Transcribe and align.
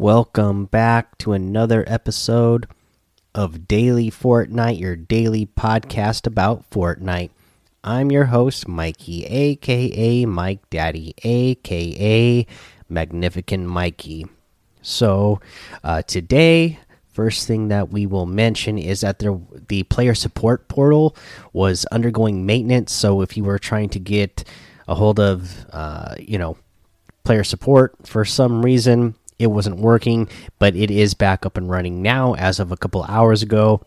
Welcome 0.00 0.64
back 0.64 1.18
to 1.18 1.34
another 1.34 1.84
episode 1.86 2.66
of 3.34 3.68
Daily 3.68 4.10
Fortnite, 4.10 4.80
your 4.80 4.96
daily 4.96 5.44
podcast 5.44 6.26
about 6.26 6.70
Fortnite. 6.70 7.28
I'm 7.84 8.10
your 8.10 8.24
host, 8.24 8.66
Mikey, 8.66 9.26
aka 9.26 10.24
Mike 10.24 10.70
Daddy, 10.70 11.14
aka 11.22 12.46
Magnificent 12.88 13.66
Mikey. 13.66 14.24
So, 14.80 15.42
uh, 15.84 16.00
today, 16.00 16.78
first 17.12 17.46
thing 17.46 17.68
that 17.68 17.90
we 17.90 18.06
will 18.06 18.24
mention 18.24 18.78
is 18.78 19.02
that 19.02 19.18
there, 19.18 19.38
the 19.68 19.82
player 19.82 20.14
support 20.14 20.66
portal 20.68 21.14
was 21.52 21.84
undergoing 21.92 22.46
maintenance. 22.46 22.90
So, 22.94 23.20
if 23.20 23.36
you 23.36 23.44
were 23.44 23.58
trying 23.58 23.90
to 23.90 23.98
get 23.98 24.44
a 24.88 24.94
hold 24.94 25.20
of, 25.20 25.66
uh, 25.74 26.14
you 26.18 26.38
know, 26.38 26.56
player 27.22 27.44
support 27.44 27.94
for 28.06 28.24
some 28.24 28.62
reason, 28.62 29.14
it 29.40 29.48
wasn't 29.48 29.76
working, 29.76 30.28
but 30.58 30.76
it 30.76 30.90
is 30.90 31.14
back 31.14 31.46
up 31.46 31.56
and 31.56 31.70
running 31.70 32.02
now 32.02 32.34
as 32.34 32.60
of 32.60 32.70
a 32.70 32.76
couple 32.76 33.02
hours 33.04 33.42
ago. 33.42 33.82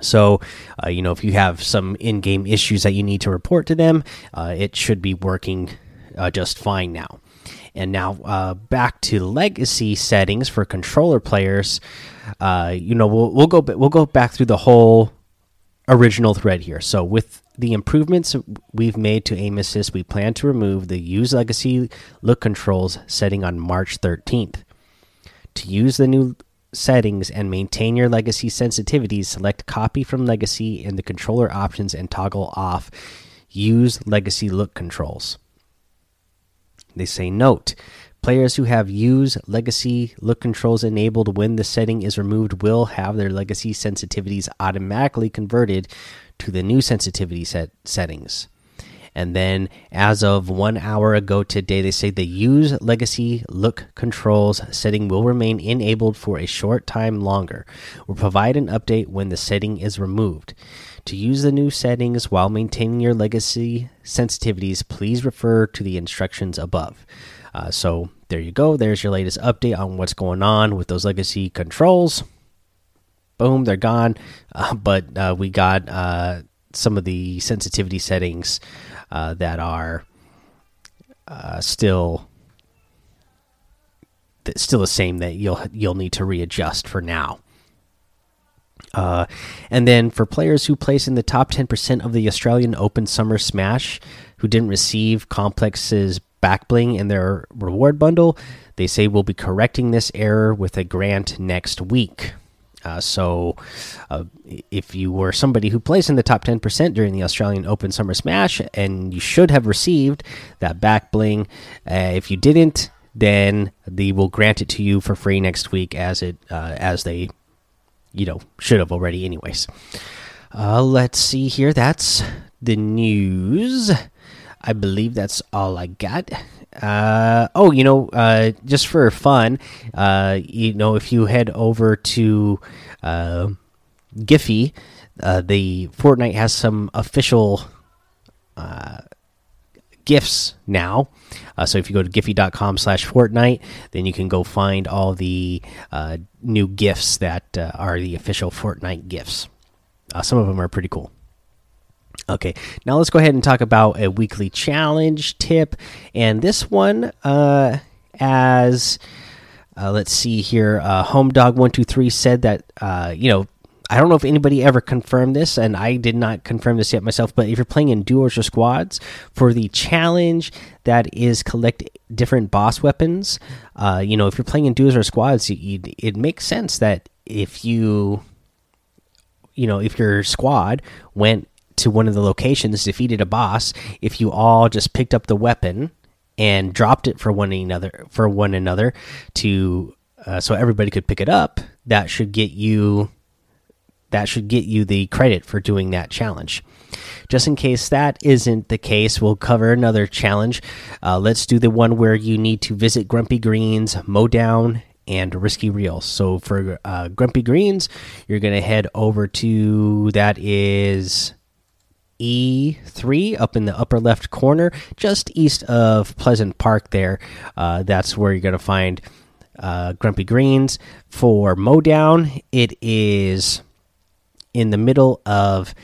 So, 0.00 0.40
uh, 0.82 0.88
you 0.88 1.02
know, 1.02 1.12
if 1.12 1.22
you 1.22 1.32
have 1.32 1.62
some 1.62 1.96
in 1.96 2.20
game 2.20 2.46
issues 2.46 2.84
that 2.84 2.92
you 2.92 3.02
need 3.02 3.20
to 3.22 3.30
report 3.30 3.66
to 3.66 3.74
them, 3.74 4.04
uh, 4.32 4.54
it 4.56 4.74
should 4.76 5.02
be 5.02 5.14
working 5.14 5.70
uh, 6.16 6.30
just 6.30 6.58
fine 6.58 6.92
now. 6.92 7.20
And 7.74 7.90
now 7.90 8.18
uh, 8.24 8.54
back 8.54 9.00
to 9.02 9.20
legacy 9.20 9.94
settings 9.94 10.48
for 10.48 10.64
controller 10.64 11.20
players. 11.20 11.80
Uh, 12.38 12.74
you 12.78 12.94
know, 12.94 13.06
we'll 13.06 13.32
we'll 13.32 13.46
go 13.46 13.60
we'll 13.60 13.88
go 13.88 14.06
back 14.06 14.32
through 14.32 14.46
the 14.46 14.58
whole 14.58 15.12
original 15.92 16.34
thread 16.34 16.62
here. 16.62 16.80
So 16.80 17.04
with 17.04 17.42
the 17.56 17.72
improvements 17.72 18.34
we've 18.72 18.96
made 18.96 19.24
to 19.26 19.36
aim 19.36 19.58
assist, 19.58 19.92
we 19.92 20.02
plan 20.02 20.34
to 20.34 20.46
remove 20.46 20.88
the 20.88 20.98
use 20.98 21.32
legacy 21.32 21.90
look 22.22 22.40
controls 22.40 22.98
setting 23.06 23.44
on 23.44 23.60
March 23.60 24.00
13th. 24.00 24.64
To 25.54 25.68
use 25.68 25.98
the 25.98 26.08
new 26.08 26.34
settings 26.72 27.30
and 27.30 27.50
maintain 27.50 27.96
your 27.96 28.08
legacy 28.08 28.48
sensitivities, 28.48 29.26
select 29.26 29.66
copy 29.66 30.02
from 30.02 30.24
legacy 30.24 30.82
in 30.82 30.96
the 30.96 31.02
controller 31.02 31.52
options 31.52 31.94
and 31.94 32.10
toggle 32.10 32.52
off 32.56 32.90
use 33.50 34.04
legacy 34.06 34.48
look 34.48 34.72
controls. 34.72 35.38
They 36.96 37.04
say 37.04 37.30
note 37.30 37.74
Players 38.22 38.54
who 38.54 38.62
have 38.64 38.88
use 38.88 39.36
legacy 39.48 40.14
look 40.20 40.40
controls 40.40 40.84
enabled 40.84 41.36
when 41.36 41.56
the 41.56 41.64
setting 41.64 42.02
is 42.02 42.16
removed 42.16 42.62
will 42.62 42.84
have 42.84 43.16
their 43.16 43.30
legacy 43.30 43.74
sensitivities 43.74 44.48
automatically 44.60 45.28
converted 45.28 45.88
to 46.38 46.52
the 46.52 46.62
new 46.62 46.80
sensitivity 46.80 47.42
set 47.42 47.70
settings. 47.84 48.46
And 49.12 49.34
then, 49.34 49.68
as 49.90 50.22
of 50.22 50.48
one 50.48 50.78
hour 50.78 51.14
ago 51.14 51.42
today, 51.42 51.82
they 51.82 51.90
say 51.90 52.10
the 52.10 52.24
use 52.24 52.80
legacy 52.80 53.44
look 53.48 53.86
controls 53.96 54.62
setting 54.70 55.08
will 55.08 55.24
remain 55.24 55.58
enabled 55.58 56.16
for 56.16 56.38
a 56.38 56.46
short 56.46 56.86
time 56.86 57.20
longer. 57.20 57.66
We'll 58.06 58.16
provide 58.16 58.56
an 58.56 58.68
update 58.68 59.08
when 59.08 59.30
the 59.30 59.36
setting 59.36 59.78
is 59.78 59.98
removed. 59.98 60.54
To 61.06 61.16
use 61.16 61.42
the 61.42 61.50
new 61.50 61.70
settings 61.70 62.30
while 62.30 62.48
maintaining 62.48 63.00
your 63.00 63.14
legacy 63.14 63.90
sensitivities, 64.04 64.86
please 64.86 65.24
refer 65.24 65.66
to 65.66 65.82
the 65.82 65.96
instructions 65.96 66.56
above. 66.56 67.04
Uh, 67.54 67.70
so 67.70 68.08
there 68.28 68.40
you 68.40 68.52
go. 68.52 68.76
There's 68.76 69.02
your 69.02 69.12
latest 69.12 69.38
update 69.40 69.78
on 69.78 69.96
what's 69.96 70.14
going 70.14 70.42
on 70.42 70.76
with 70.76 70.88
those 70.88 71.04
legacy 71.04 71.50
controls. 71.50 72.24
Boom, 73.38 73.64
they're 73.64 73.76
gone. 73.76 74.16
Uh, 74.54 74.74
but 74.74 75.16
uh, 75.16 75.34
we 75.36 75.48
got 75.48 75.88
uh, 75.88 76.42
some 76.74 76.98
of 76.98 77.04
the 77.04 77.40
sensitivity 77.40 77.98
settings 77.98 78.60
uh, 79.10 79.32
that 79.32 79.58
are 79.58 80.04
uh, 81.26 81.58
still 81.58 82.28
still 84.54 84.80
the 84.80 84.86
same 84.86 85.18
that 85.18 85.36
you'll 85.36 85.58
you'll 85.72 85.94
need 85.94 86.12
to 86.12 86.26
readjust 86.26 86.86
for 86.86 87.00
now. 87.00 87.38
Uh, 88.92 89.24
and 89.70 89.88
then 89.88 90.10
for 90.10 90.26
players 90.26 90.66
who 90.66 90.76
place 90.76 91.08
in 91.08 91.14
the 91.14 91.22
top 91.22 91.50
10% 91.50 92.04
of 92.04 92.12
the 92.12 92.28
Australian 92.28 92.74
Open 92.74 93.06
Summer 93.06 93.38
Smash 93.38 94.00
who 94.38 94.48
didn't 94.48 94.68
receive 94.68 95.30
Complex's 95.30 96.20
back 96.42 96.68
bling 96.68 96.96
in 96.96 97.08
their 97.08 97.46
reward 97.54 97.98
bundle. 97.98 98.36
They 98.76 98.86
say 98.86 99.08
we'll 99.08 99.22
be 99.22 99.32
correcting 99.32 99.90
this 99.90 100.12
error 100.14 100.52
with 100.52 100.76
a 100.76 100.84
grant 100.84 101.38
next 101.38 101.80
week. 101.80 102.34
Uh, 102.84 103.00
so, 103.00 103.56
uh, 104.10 104.24
if 104.70 104.94
you 104.94 105.12
were 105.12 105.32
somebody 105.32 105.68
who 105.68 105.78
plays 105.78 106.10
in 106.10 106.16
the 106.16 106.22
top 106.22 106.44
10% 106.44 106.94
during 106.94 107.12
the 107.12 107.22
Australian 107.22 107.64
Open 107.64 107.92
Summer 107.92 108.12
Smash 108.12 108.60
and 108.74 109.14
you 109.14 109.20
should 109.20 109.52
have 109.52 109.66
received 109.68 110.24
that 110.58 110.80
back 110.80 111.12
bling, 111.12 111.46
uh, 111.88 112.10
if 112.12 112.28
you 112.28 112.36
didn't, 112.36 112.90
then 113.14 113.70
they 113.86 114.10
will 114.10 114.28
grant 114.28 114.60
it 114.60 114.68
to 114.70 114.82
you 114.82 115.00
for 115.00 115.14
free 115.14 115.40
next 115.40 115.70
week 115.70 115.94
as 115.94 116.22
it 116.22 116.36
uh, 116.50 116.74
as 116.78 117.04
they 117.04 117.28
you 118.12 118.26
know 118.26 118.40
should 118.58 118.80
have 118.80 118.92
already 118.92 119.24
anyways. 119.24 119.66
Uh, 120.54 120.82
let's 120.82 121.18
see 121.18 121.48
here. 121.48 121.72
That's 121.72 122.22
the 122.60 122.76
news. 122.76 123.90
I 124.62 124.72
believe 124.72 125.14
that's 125.14 125.42
all 125.52 125.76
I 125.76 125.86
got. 125.86 126.30
Uh, 126.80 127.48
oh, 127.54 127.70
you 127.70 127.84
know, 127.84 128.08
uh, 128.08 128.52
just 128.64 128.86
for 128.86 129.10
fun, 129.10 129.58
uh, 129.92 130.38
you 130.42 130.72
know, 130.72 130.94
if 130.94 131.12
you 131.12 131.26
head 131.26 131.50
over 131.50 131.96
to 131.96 132.60
uh, 133.02 133.48
Giphy, 134.16 134.72
uh, 135.22 135.42
the 135.42 135.88
Fortnite 135.88 136.34
has 136.34 136.52
some 136.52 136.90
official 136.94 137.62
uh, 138.56 138.98
gifts 140.04 140.54
now. 140.66 141.08
Uh, 141.58 141.66
so 141.66 141.78
if 141.78 141.90
you 141.90 141.94
go 141.94 142.02
to 142.02 142.08
giphy.com 142.08 142.78
slash 142.78 143.06
Fortnite, 143.06 143.60
then 143.90 144.06
you 144.06 144.12
can 144.12 144.28
go 144.28 144.42
find 144.42 144.88
all 144.88 145.14
the 145.14 145.60
new 146.42 146.68
gifts 146.68 147.18
that 147.18 147.56
are 147.74 148.00
the 148.00 148.14
official 148.14 148.50
Fortnite 148.50 149.08
gifts. 149.08 149.48
Some 150.22 150.38
of 150.38 150.46
them 150.46 150.60
are 150.60 150.68
pretty 150.68 150.88
cool. 150.88 151.10
Okay, 152.28 152.54
now 152.86 152.96
let's 152.96 153.10
go 153.10 153.18
ahead 153.18 153.34
and 153.34 153.42
talk 153.42 153.60
about 153.60 153.98
a 154.00 154.10
weekly 154.10 154.48
challenge 154.48 155.38
tip. 155.38 155.76
And 156.14 156.40
this 156.40 156.70
one, 156.70 157.12
uh, 157.24 157.78
as 158.20 158.98
uh, 159.76 159.90
let's 159.90 160.12
see 160.12 160.40
here, 160.40 160.80
uh, 160.82 161.02
Home 161.02 161.30
Dog 161.30 161.56
One 161.56 161.70
Two 161.70 161.84
Three 161.84 162.10
said 162.10 162.42
that 162.42 162.64
uh, 162.80 163.12
you 163.16 163.28
know 163.28 163.46
I 163.92 163.98
don't 163.98 164.08
know 164.08 164.14
if 164.14 164.24
anybody 164.24 164.64
ever 164.64 164.80
confirmed 164.80 165.36
this, 165.36 165.58
and 165.58 165.76
I 165.76 165.96
did 165.96 166.16
not 166.16 166.44
confirm 166.44 166.78
this 166.78 166.94
yet 166.94 167.02
myself. 167.02 167.34
But 167.34 167.50
if 167.50 167.58
you're 167.58 167.66
playing 167.66 167.90
in 167.90 168.04
duos 168.04 168.38
or 168.38 168.42
squads 168.42 169.00
for 169.34 169.52
the 169.52 169.68
challenge 169.68 170.50
that 170.84 171.12
is 171.12 171.42
collect 171.42 171.82
different 172.14 172.50
boss 172.50 172.82
weapons, 172.82 173.38
uh, 173.76 174.02
you 174.02 174.16
know, 174.16 174.28
if 174.28 174.38
you're 174.38 174.46
playing 174.46 174.64
in 174.64 174.72
duos 174.72 174.96
or 174.96 175.02
squads, 175.02 175.50
it, 175.50 175.56
it 175.98 176.16
makes 176.16 176.46
sense 176.46 176.78
that 176.78 177.10
if 177.26 177.66
you, 177.66 178.22
you 179.54 179.66
know, 179.66 179.78
if 179.78 179.98
your 179.98 180.22
squad 180.22 180.80
went 181.14 181.46
to 181.76 181.90
one 181.90 182.08
of 182.08 182.14
the 182.14 182.22
locations, 182.22 182.84
defeated 182.84 183.20
a 183.20 183.26
boss, 183.26 183.72
if 184.00 184.20
you 184.20 184.30
all 184.30 184.68
just 184.68 184.92
picked 184.92 185.14
up 185.14 185.26
the 185.26 185.36
weapon 185.36 185.90
and 186.38 186.72
dropped 186.72 187.06
it 187.06 187.20
for 187.20 187.30
one 187.30 187.52
another 187.52 188.06
for 188.10 188.28
one 188.28 188.54
another 188.54 188.94
to 189.34 189.94
uh, 190.24 190.40
so 190.40 190.54
everybody 190.54 190.90
could 190.90 191.06
pick 191.06 191.20
it 191.20 191.28
up, 191.28 191.60
that 191.86 192.08
should 192.08 192.32
get 192.32 192.50
you 192.50 193.10
that 194.10 194.28
should 194.28 194.48
get 194.48 194.64
you 194.64 194.84
the 194.84 195.06
credit 195.08 195.44
for 195.44 195.58
doing 195.58 195.90
that 195.90 196.10
challenge. 196.10 196.62
Just 197.28 197.46
in 197.46 197.56
case 197.56 197.88
that 197.88 198.18
isn't 198.22 198.68
the 198.68 198.78
case, 198.78 199.20
we'll 199.20 199.36
cover 199.36 199.72
another 199.72 200.06
challenge. 200.06 200.62
Uh, 201.02 201.18
let's 201.18 201.46
do 201.46 201.58
the 201.58 201.70
one 201.70 201.96
where 201.96 202.14
you 202.14 202.36
need 202.36 202.60
to 202.62 202.74
visit 202.74 203.08
Grumpy 203.08 203.38
Greens, 203.38 203.96
Mowdown, 204.06 204.82
and 205.08 205.34
Risky 205.34 205.70
Reels. 205.70 206.04
So 206.04 206.38
for 206.38 206.78
uh, 206.84 207.08
Grumpy 207.08 207.42
Greens, 207.42 207.88
you're 208.28 208.38
going 208.38 208.54
to 208.54 208.60
head 208.60 208.86
over 208.94 209.26
to 209.26 210.10
that 210.12 210.38
is 210.38 211.32
E3 212.22 213.40
up 213.40 213.56
in 213.56 213.64
the 213.64 213.76
upper 213.76 213.98
left 213.98 214.30
corner, 214.30 214.70
just 214.96 215.30
east 215.34 215.64
of 215.64 216.16
Pleasant 216.16 216.56
Park. 216.56 216.90
There, 216.90 217.18
uh, 217.56 217.82
that's 217.82 218.16
where 218.16 218.32
you're 218.32 218.40
going 218.40 218.52
to 218.52 218.58
find 218.58 219.00
uh, 219.58 219.94
Grumpy 219.94 220.24
Greens. 220.24 220.78
For 221.08 221.56
Mowdown, 221.56 222.30
it 222.52 222.78
is 222.80 223.62
in 224.54 224.70
the 224.70 224.78
middle 224.78 225.20
of 225.26 225.74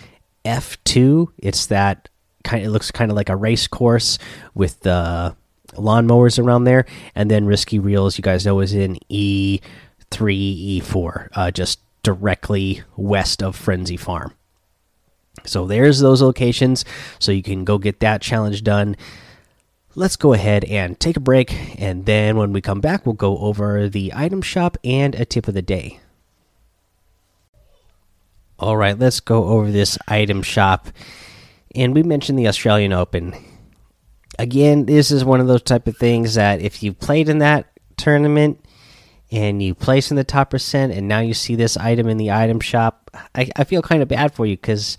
F2. 0.45 1.29
It's 1.39 1.67
that 1.67 2.09
kind. 2.45 2.65
It 2.65 2.71
looks 2.71 2.93
kind 2.93 3.11
of 3.11 3.17
like 3.17 3.29
a 3.29 3.37
race 3.37 3.67
course 3.67 4.19
with 4.55 4.81
the 4.81 5.37
lawnmowers 5.73 6.43
around 6.43 6.65
there, 6.65 6.87
and 7.17 7.31
then 7.31 7.47
Risky 7.47 7.81
Reels, 7.81 8.17
you 8.17 8.23
guys 8.23 8.47
know, 8.47 8.61
is 8.61 8.73
in 8.73 8.97
E3, 9.11 9.61
E4, 10.81 11.29
uh, 11.35 11.51
just 11.51 11.81
directly 12.03 12.83
west 12.97 13.43
of 13.43 13.57
Frenzy 13.57 13.97
Farm. 13.97 14.35
So 15.45 15.67
there's 15.67 16.01
those 16.01 16.23
locations. 16.23 16.85
So 17.19 17.33
you 17.33 17.43
can 17.43 17.65
go 17.65 17.79
get 17.79 18.01
that 18.01 18.23
challenge 18.23 18.63
done. 18.65 18.97
Let's 19.95 20.17
go 20.17 20.33
ahead 20.33 20.65
and 20.65 20.99
take 20.99 21.17
a 21.17 21.21
break. 21.21 21.81
And 21.81 22.07
then 22.07 22.37
when 22.37 22.53
we 22.53 22.61
come 22.61 22.81
back, 22.81 23.05
we'll 23.05 23.15
go 23.15 23.39
over 23.39 23.89
the 23.89 24.13
item 24.15 24.43
shop 24.43 24.77
and 24.85 25.15
a 25.15 25.25
tip 25.25 25.49
of 25.49 25.55
the 25.55 25.63
day. 25.63 26.01
All 28.59 28.77
right, 28.77 28.99
let's 28.99 29.21
go 29.21 29.45
over 29.45 29.71
this 29.71 29.99
item 30.09 30.43
shop. 30.43 30.89
And 31.75 31.95
we 31.95 32.03
mentioned 32.03 32.39
the 32.39 32.49
Australian 32.49 32.93
Open. 32.93 33.35
Again, 34.39 34.87
this 34.87 35.11
is 35.11 35.25
one 35.25 35.41
of 35.41 35.47
those 35.47 35.63
type 35.63 35.87
of 35.87 35.97
things 35.97 36.35
that 36.35 36.61
if 36.61 36.83
you 36.83 36.93
played 36.93 37.29
in 37.29 37.39
that 37.39 37.71
tournament, 37.97 38.65
and 39.31 39.63
you 39.63 39.75
place 39.75 40.11
in 40.11 40.17
the 40.17 40.25
top 40.25 40.51
percent, 40.51 40.93
and 40.93 41.07
now 41.07 41.21
you 41.21 41.35
see 41.35 41.55
this 41.55 41.77
item 41.77 42.09
in 42.09 42.17
the 42.17 42.31
item 42.31 42.61
shop, 42.61 42.98
I, 43.35 43.51
I 43.57 43.65
feel 43.65 43.83
kind 43.83 44.03
of 44.03 44.09
bad 44.09 44.35
for 44.35 44.47
you 44.47 44.57
because 44.57 44.99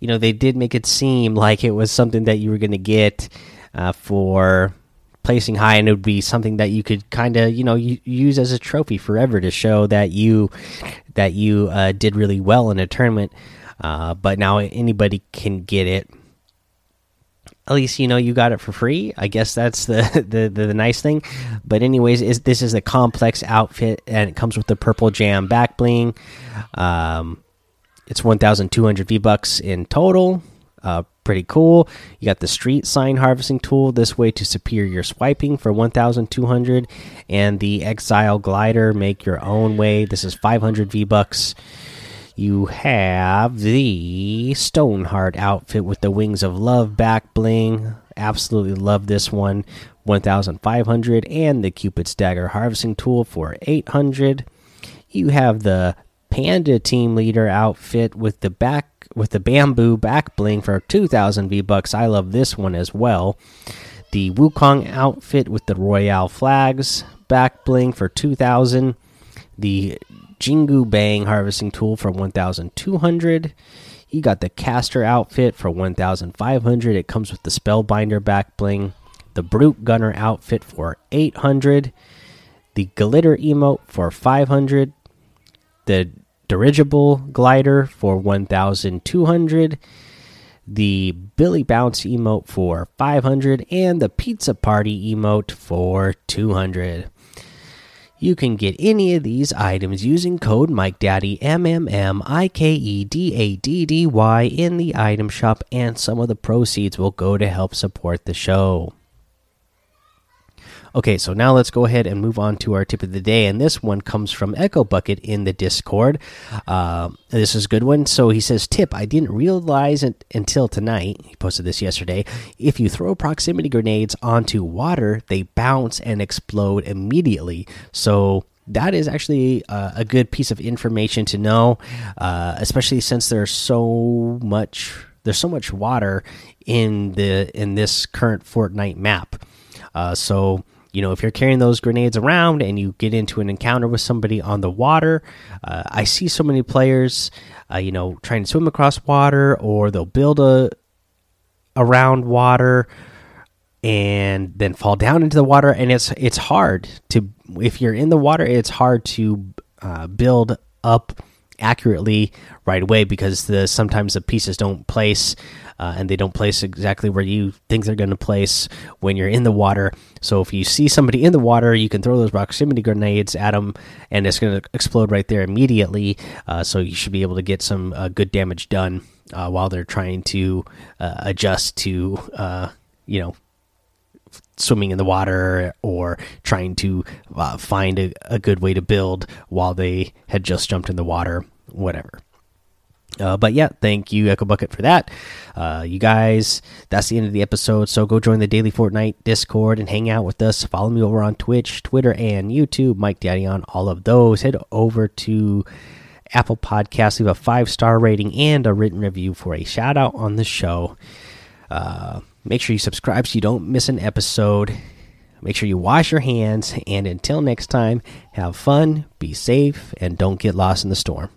you 0.00 0.08
know 0.08 0.18
they 0.18 0.32
did 0.32 0.56
make 0.56 0.74
it 0.74 0.86
seem 0.86 1.34
like 1.34 1.64
it 1.64 1.72
was 1.72 1.90
something 1.90 2.24
that 2.24 2.38
you 2.38 2.50
were 2.50 2.58
going 2.58 2.72
to 2.72 2.78
get 2.78 3.28
uh, 3.74 3.92
for 3.92 4.74
placing 5.22 5.54
high, 5.54 5.76
and 5.76 5.88
it 5.88 5.92
would 5.92 6.02
be 6.02 6.20
something 6.20 6.56
that 6.56 6.70
you 6.70 6.82
could 6.82 7.08
kind 7.10 7.36
of 7.36 7.52
you 7.52 7.64
know 7.64 7.74
use 7.74 8.38
as 8.38 8.52
a 8.52 8.58
trophy 8.58 8.98
forever 8.98 9.40
to 9.40 9.50
show 9.50 9.86
that 9.86 10.10
you 10.10 10.50
that 11.14 11.32
you 11.32 11.68
uh, 11.68 11.92
did 11.92 12.16
really 12.16 12.40
well 12.40 12.70
in 12.70 12.78
a 12.78 12.86
tournament. 12.86 13.32
Uh, 13.80 14.14
but 14.14 14.38
now 14.38 14.58
anybody 14.58 15.22
can 15.32 15.64
get 15.64 15.86
it 15.86 16.08
at 17.66 17.74
least 17.74 17.98
you 17.98 18.08
know 18.08 18.16
you 18.16 18.34
got 18.34 18.52
it 18.52 18.60
for 18.60 18.72
free. 18.72 19.12
I 19.16 19.28
guess 19.28 19.54
that's 19.54 19.86
the 19.86 20.02
the, 20.28 20.48
the, 20.48 20.66
the 20.66 20.74
nice 20.74 21.00
thing. 21.00 21.22
But 21.64 21.82
anyways, 21.82 22.22
is 22.22 22.40
this 22.40 22.62
is 22.62 22.74
a 22.74 22.80
complex 22.80 23.42
outfit 23.44 24.02
and 24.06 24.30
it 24.30 24.36
comes 24.36 24.56
with 24.56 24.66
the 24.66 24.76
purple 24.76 25.10
jam 25.10 25.46
back 25.46 25.76
bling. 25.76 26.14
Um, 26.74 27.42
it's 28.06 28.24
one 28.24 28.38
thousand 28.38 28.72
two 28.72 28.84
hundred 28.84 29.08
V 29.08 29.18
bucks 29.18 29.60
in 29.60 29.86
total. 29.86 30.42
Uh, 30.82 31.04
pretty 31.24 31.44
cool. 31.44 31.88
You 32.18 32.26
got 32.26 32.40
the 32.40 32.48
street 32.48 32.86
sign 32.86 33.16
harvesting 33.16 33.60
tool 33.60 33.92
this 33.92 34.18
way 34.18 34.32
to 34.32 34.44
superior 34.44 35.04
swiping 35.04 35.56
for 35.56 35.72
1200 35.72 36.88
and 37.28 37.60
the 37.60 37.84
exile 37.84 38.40
glider 38.40 38.92
make 38.92 39.24
your 39.24 39.42
own 39.44 39.76
way. 39.76 40.04
This 40.04 40.24
is 40.24 40.34
500 40.34 40.90
V 40.90 41.04
bucks. 41.04 41.54
You 42.34 42.66
have 42.66 43.60
the 43.60 44.54
Stoneheart 44.54 45.36
outfit 45.36 45.84
with 45.84 46.00
the 46.00 46.10
Wings 46.10 46.42
of 46.42 46.58
Love 46.58 46.96
back 46.96 47.34
bling. 47.34 47.94
Absolutely 48.16 48.74
love 48.74 49.06
this 49.06 49.30
one. 49.30 49.64
1500 50.04 51.24
and 51.26 51.62
the 51.62 51.70
Cupid's 51.70 52.14
Dagger 52.14 52.48
harvesting 52.48 52.96
tool 52.96 53.24
for 53.24 53.56
800. 53.62 54.44
You 55.10 55.28
have 55.28 55.62
the 55.62 55.94
Panda 56.30 56.78
team 56.78 57.14
leader 57.14 57.46
outfit 57.46 58.14
with 58.14 58.40
the 58.40 58.50
back 58.50 58.88
with 59.14 59.30
the 59.30 59.40
bamboo 59.40 59.98
back 59.98 60.34
bling 60.34 60.62
for 60.62 60.80
2000 60.80 61.50
V 61.50 61.60
bucks. 61.60 61.92
I 61.92 62.06
love 62.06 62.32
this 62.32 62.56
one 62.56 62.74
as 62.74 62.94
well. 62.94 63.38
The 64.12 64.30
Wukong 64.30 64.90
outfit 64.90 65.50
with 65.50 65.66
the 65.66 65.74
Royale 65.74 66.28
flags 66.28 67.04
back 67.28 67.66
bling 67.66 67.92
for 67.92 68.08
2000. 68.08 68.94
The 69.58 69.98
Jingu 70.42 70.90
Bang 70.90 71.26
harvesting 71.26 71.70
tool 71.70 71.96
for 71.96 72.10
1200. 72.10 73.54
You 74.10 74.20
got 74.20 74.40
the 74.40 74.48
caster 74.48 75.04
outfit 75.04 75.54
for 75.54 75.70
1500. 75.70 76.96
It 76.96 77.06
comes 77.06 77.30
with 77.30 77.44
the 77.44 77.50
spellbinder 77.50 78.22
back 78.22 78.56
bling. 78.56 78.92
The 79.34 79.44
brute 79.44 79.84
gunner 79.84 80.12
outfit 80.16 80.64
for 80.64 80.98
800. 81.12 81.92
The 82.74 82.86
glitter 82.96 83.36
emote 83.36 83.82
for 83.86 84.10
500. 84.10 84.92
The 85.86 86.10
dirigible 86.48 87.18
glider 87.18 87.86
for 87.86 88.16
1200. 88.16 89.78
The 90.66 91.12
Billy 91.36 91.62
Bounce 91.62 92.00
emote 92.00 92.48
for 92.48 92.88
500 92.98 93.64
and 93.70 94.02
the 94.02 94.08
pizza 94.08 94.56
party 94.56 95.14
emote 95.14 95.52
for 95.52 96.14
200. 96.26 97.10
You 98.22 98.36
can 98.36 98.54
get 98.54 98.76
any 98.78 99.16
of 99.16 99.24
these 99.24 99.52
items 99.52 100.06
using 100.06 100.38
code 100.38 100.70
MikeDaddy 100.70 101.38
M 101.40 101.66
M 101.66 101.88
M 101.88 102.22
I 102.24 102.46
K 102.46 102.72
E 102.72 103.04
D 103.04 103.34
A 103.34 103.56
D 103.56 103.84
D 103.84 104.06
Y 104.06 104.42
in 104.44 104.76
the 104.76 104.94
item 104.94 105.28
shop, 105.28 105.64
and 105.72 105.98
some 105.98 106.20
of 106.20 106.28
the 106.28 106.36
proceeds 106.36 106.96
will 106.96 107.10
go 107.10 107.36
to 107.36 107.48
help 107.48 107.74
support 107.74 108.24
the 108.24 108.32
show. 108.32 108.92
Okay, 110.94 111.16
so 111.16 111.32
now 111.32 111.54
let's 111.54 111.70
go 111.70 111.86
ahead 111.86 112.06
and 112.06 112.20
move 112.20 112.38
on 112.38 112.58
to 112.58 112.74
our 112.74 112.84
tip 112.84 113.02
of 113.02 113.12
the 113.12 113.20
day, 113.20 113.46
and 113.46 113.58
this 113.58 113.82
one 113.82 114.02
comes 114.02 114.30
from 114.30 114.54
Echo 114.58 114.84
Bucket 114.84 115.18
in 115.20 115.44
the 115.44 115.52
Discord. 115.54 116.18
Uh, 116.66 117.08
this 117.30 117.54
is 117.54 117.64
a 117.64 117.68
good 117.68 117.82
one. 117.82 118.04
So 118.04 118.28
he 118.28 118.40
says, 118.40 118.68
"Tip: 118.68 118.94
I 118.94 119.06
didn't 119.06 119.32
realize 119.32 120.02
it 120.02 120.24
until 120.34 120.68
tonight. 120.68 121.16
He 121.24 121.34
posted 121.36 121.64
this 121.64 121.80
yesterday. 121.80 122.26
If 122.58 122.78
you 122.78 122.90
throw 122.90 123.14
proximity 123.14 123.70
grenades 123.70 124.14
onto 124.22 124.62
water, 124.62 125.22
they 125.28 125.44
bounce 125.44 125.98
and 126.00 126.20
explode 126.20 126.84
immediately. 126.84 127.66
So." 127.92 128.44
That 128.68 128.94
is 128.94 129.08
actually 129.08 129.64
uh, 129.68 129.90
a 129.96 130.04
good 130.04 130.30
piece 130.30 130.52
of 130.52 130.60
information 130.60 131.24
to 131.26 131.36
know, 131.36 131.78
uh, 132.16 132.54
especially 132.58 133.00
since 133.00 133.28
there's 133.28 133.50
so 133.50 134.38
much 134.40 134.94
there's 135.24 135.36
so 135.36 135.48
much 135.48 135.72
water 135.72 136.22
in 136.64 137.12
the 137.12 137.50
in 137.60 137.74
this 137.74 138.06
current 138.06 138.44
Fortnite 138.44 138.96
map. 138.96 139.44
Uh, 139.96 140.14
so 140.14 140.64
you 140.92 141.00
know, 141.00 141.12
if 141.12 141.22
you're 141.22 141.30
carrying 141.30 141.58
those 141.58 141.80
grenades 141.80 142.16
around 142.16 142.62
and 142.62 142.78
you 142.78 142.94
get 142.98 143.14
into 143.14 143.40
an 143.40 143.48
encounter 143.48 143.88
with 143.88 144.00
somebody 144.00 144.40
on 144.40 144.60
the 144.60 144.70
water, 144.70 145.22
uh, 145.64 145.82
I 145.86 146.04
see 146.04 146.28
so 146.28 146.44
many 146.44 146.62
players, 146.62 147.30
uh, 147.72 147.78
you 147.78 147.92
know, 147.92 148.18
trying 148.22 148.44
to 148.44 148.48
swim 148.48 148.66
across 148.66 149.04
water 149.06 149.58
or 149.58 149.90
they'll 149.90 150.04
build 150.04 150.38
a 150.38 150.70
around 151.74 152.26
water 152.26 152.86
and 153.82 154.52
then 154.54 154.74
fall 154.74 154.96
down 154.96 155.22
into 155.22 155.36
the 155.36 155.44
water. 155.44 155.70
And 155.70 155.90
it's 155.90 156.12
it's 156.16 156.36
hard 156.36 156.88
to 157.08 157.28
if 157.60 157.80
you're 157.80 157.94
in 157.94 158.10
the 158.10 158.18
water 158.18 158.44
it's 158.44 158.70
hard 158.70 159.04
to 159.04 159.54
uh, 159.80 160.06
build 160.06 160.56
up 160.84 161.22
accurately 161.58 162.32
right 162.64 162.82
away 162.82 163.04
because 163.04 163.46
the 163.46 163.66
sometimes 163.66 164.14
the 164.14 164.20
pieces 164.20 164.56
don't 164.56 164.86
place 164.86 165.36
uh, 165.78 165.94
and 165.96 166.08
they 166.08 166.16
don't 166.16 166.34
place 166.34 166.62
exactly 166.62 167.10
where 167.10 167.24
you 167.24 167.52
think 167.68 167.84
they're 167.84 167.94
going 167.96 168.10
to 168.10 168.16
place 168.16 168.68
when 169.00 169.16
you're 169.16 169.28
in 169.28 169.42
the 169.42 169.52
water. 169.52 169.92
So 170.20 170.40
if 170.40 170.52
you 170.52 170.62
see 170.62 170.86
somebody 170.86 171.24
in 171.24 171.32
the 171.32 171.40
water, 171.40 171.74
you 171.74 171.88
can 171.88 172.02
throw 172.02 172.16
those 172.18 172.30
proximity 172.30 172.82
grenades 172.82 173.34
at 173.34 173.50
them, 173.50 173.74
and 174.10 174.26
it's 174.26 174.38
going 174.38 174.60
to 174.60 174.68
explode 174.72 175.10
right 175.10 175.26
there 175.26 175.42
immediately. 175.42 176.16
Uh, 176.46 176.62
so 176.62 176.78
you 176.78 176.94
should 176.94 177.12
be 177.12 177.22
able 177.22 177.34
to 177.34 177.42
get 177.42 177.62
some 177.62 177.92
uh, 177.94 178.08
good 178.08 178.30
damage 178.30 178.68
done 178.68 179.02
uh, 179.32 179.50
while 179.50 179.68
they're 179.68 179.84
trying 179.84 180.22
to 180.22 180.64
uh, 181.00 181.14
adjust 181.18 181.76
to, 181.78 182.16
uh, 182.34 182.68
you 183.06 183.20
know, 183.20 183.34
swimming 184.62 184.90
in 184.90 184.98
the 184.98 185.04
water 185.04 185.74
or 185.82 186.18
trying 186.42 186.74
to 186.76 187.04
uh, 187.34 187.56
find 187.56 187.98
a, 187.98 188.12
a, 188.22 188.38
good 188.38 188.60
way 188.60 188.74
to 188.74 188.82
build 188.82 189.26
while 189.48 189.74
they 189.74 190.12
had 190.28 190.44
just 190.44 190.70
jumped 190.70 190.88
in 190.88 190.96
the 190.96 191.04
water, 191.04 191.44
whatever. 191.70 192.20
Uh, 193.20 193.36
but 193.36 193.52
yeah, 193.52 193.68
thank 193.80 194.12
you, 194.12 194.28
Echo 194.28 194.44
Bucket, 194.44 194.72
for 194.72 194.82
that. 194.82 195.10
Uh, 195.54 195.84
you 195.86 195.98
guys, 195.98 196.62
that's 196.88 197.08
the 197.08 197.18
end 197.18 197.26
of 197.26 197.32
the 197.32 197.42
episode. 197.42 197.88
So 197.88 198.06
go 198.06 198.20
join 198.20 198.38
the 198.38 198.46
Daily 198.46 198.72
Fortnite 198.72 199.16
Discord 199.22 199.78
and 199.78 199.88
hang 199.88 200.08
out 200.08 200.24
with 200.24 200.40
us. 200.40 200.64
Follow 200.64 200.88
me 200.88 201.02
over 201.02 201.22
on 201.22 201.34
Twitch, 201.34 201.82
Twitter, 201.82 202.14
and 202.14 202.50
YouTube. 202.50 202.96
Mike 202.96 203.20
Daddy 203.20 203.44
on 203.44 203.64
all 203.68 203.88
of 203.88 204.04
those. 204.04 204.42
Head 204.42 204.56
over 204.70 205.08
to 205.08 205.64
Apple 206.32 206.56
Podcasts, 206.56 207.20
leave 207.20 207.28
a 207.28 207.34
five 207.34 207.70
star 207.70 207.98
rating 207.98 208.34
and 208.34 208.66
a 208.66 208.72
written 208.72 209.00
review 209.00 209.34
for 209.34 209.54
a 209.54 209.64
shout 209.64 209.96
out 209.96 210.14
on 210.14 210.36
the 210.36 210.44
show. 210.44 210.96
Uh, 211.70 212.20
make 212.44 212.60
sure 212.60 212.74
you 212.74 212.78
subscribe 212.78 213.26
so 213.26 213.34
you 213.34 213.40
don't 213.40 213.68
miss 213.68 213.88
an 213.88 213.98
episode. 213.98 214.76
Make 215.40 215.56
sure 215.56 215.68
you 215.68 215.78
wash 215.78 216.12
your 216.12 216.20
hands. 216.20 216.74
And 216.86 217.06
until 217.06 217.40
next 217.40 217.66
time, 217.66 218.00
have 218.32 218.56
fun, 218.56 219.06
be 219.18 219.34
safe, 219.34 219.92
and 219.98 220.16
don't 220.16 220.38
get 220.38 220.54
lost 220.54 220.84
in 220.84 220.90
the 220.90 220.96
storm. 220.96 221.30